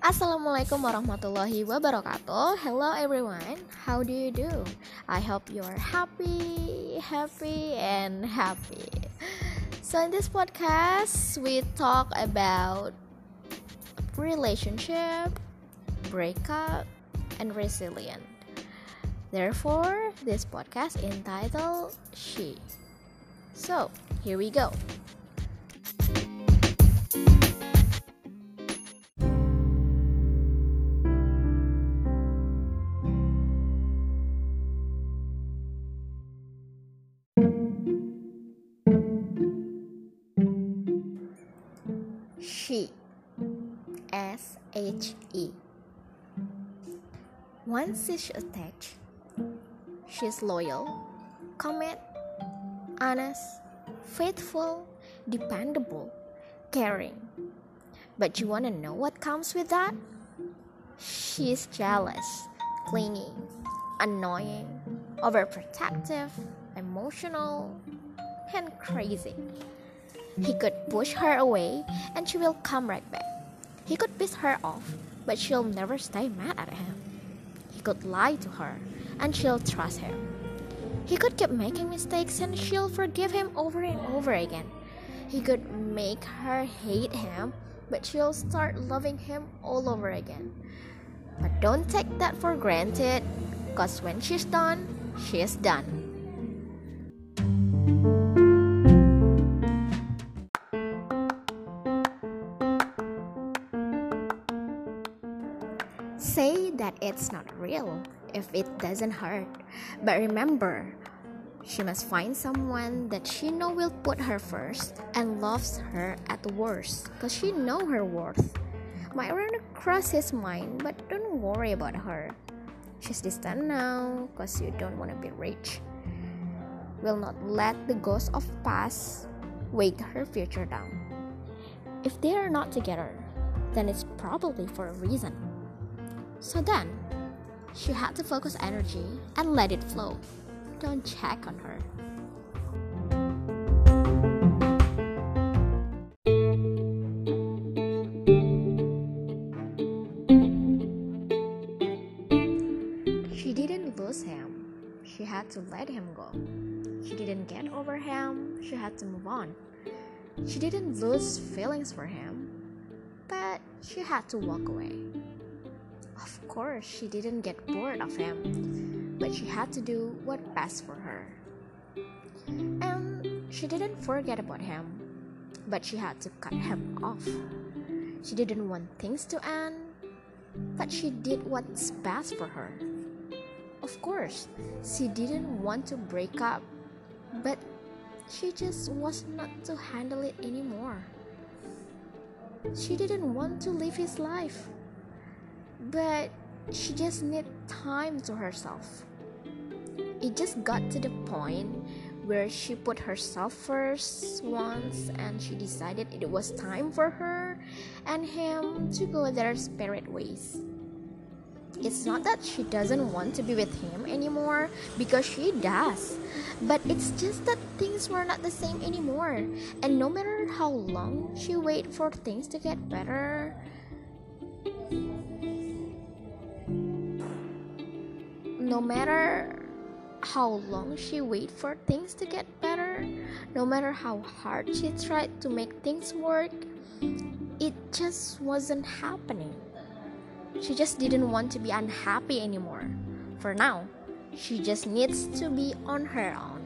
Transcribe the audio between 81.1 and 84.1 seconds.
could keep making mistakes and she'll forgive him over and